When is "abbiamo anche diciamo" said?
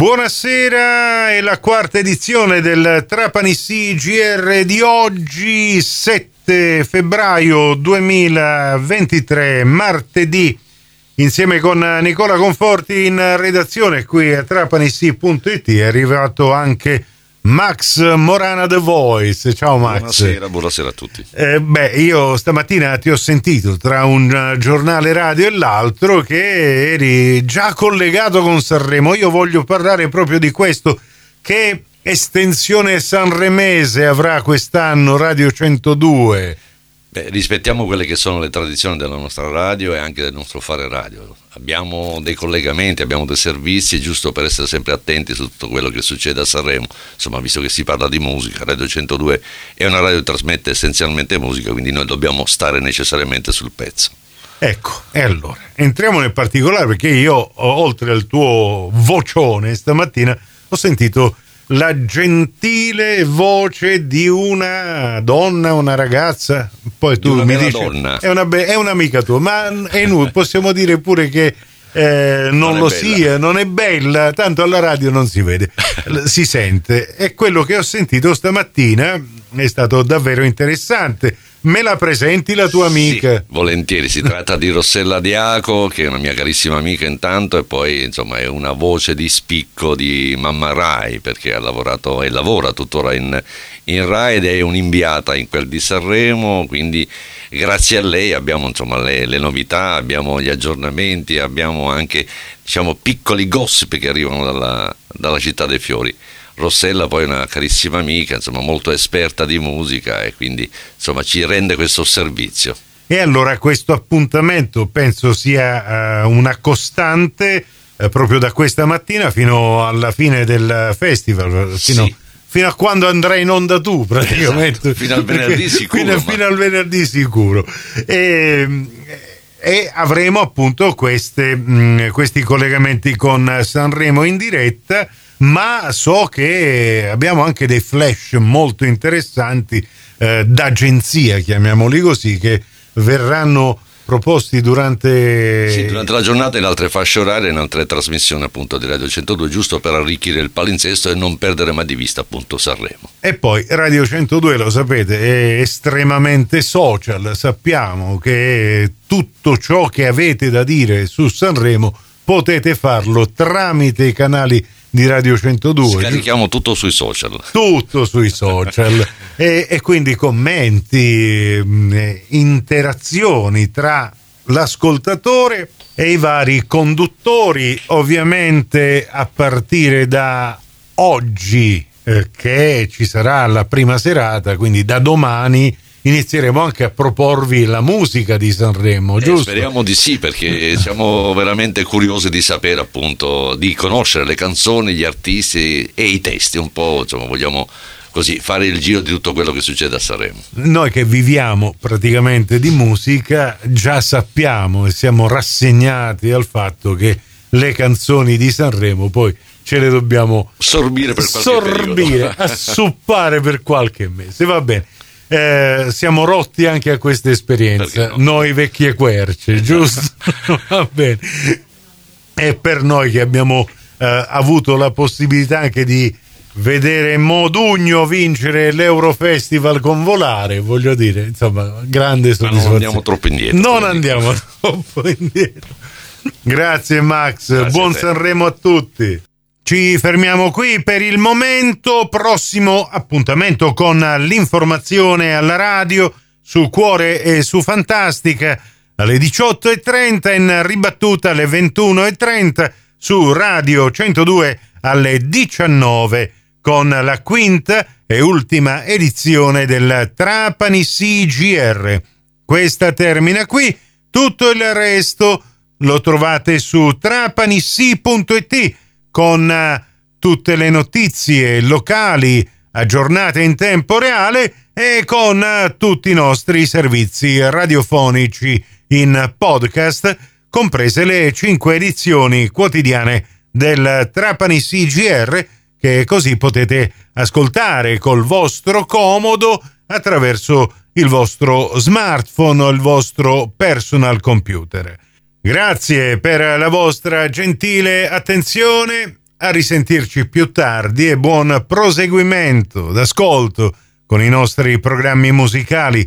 101.38-102.94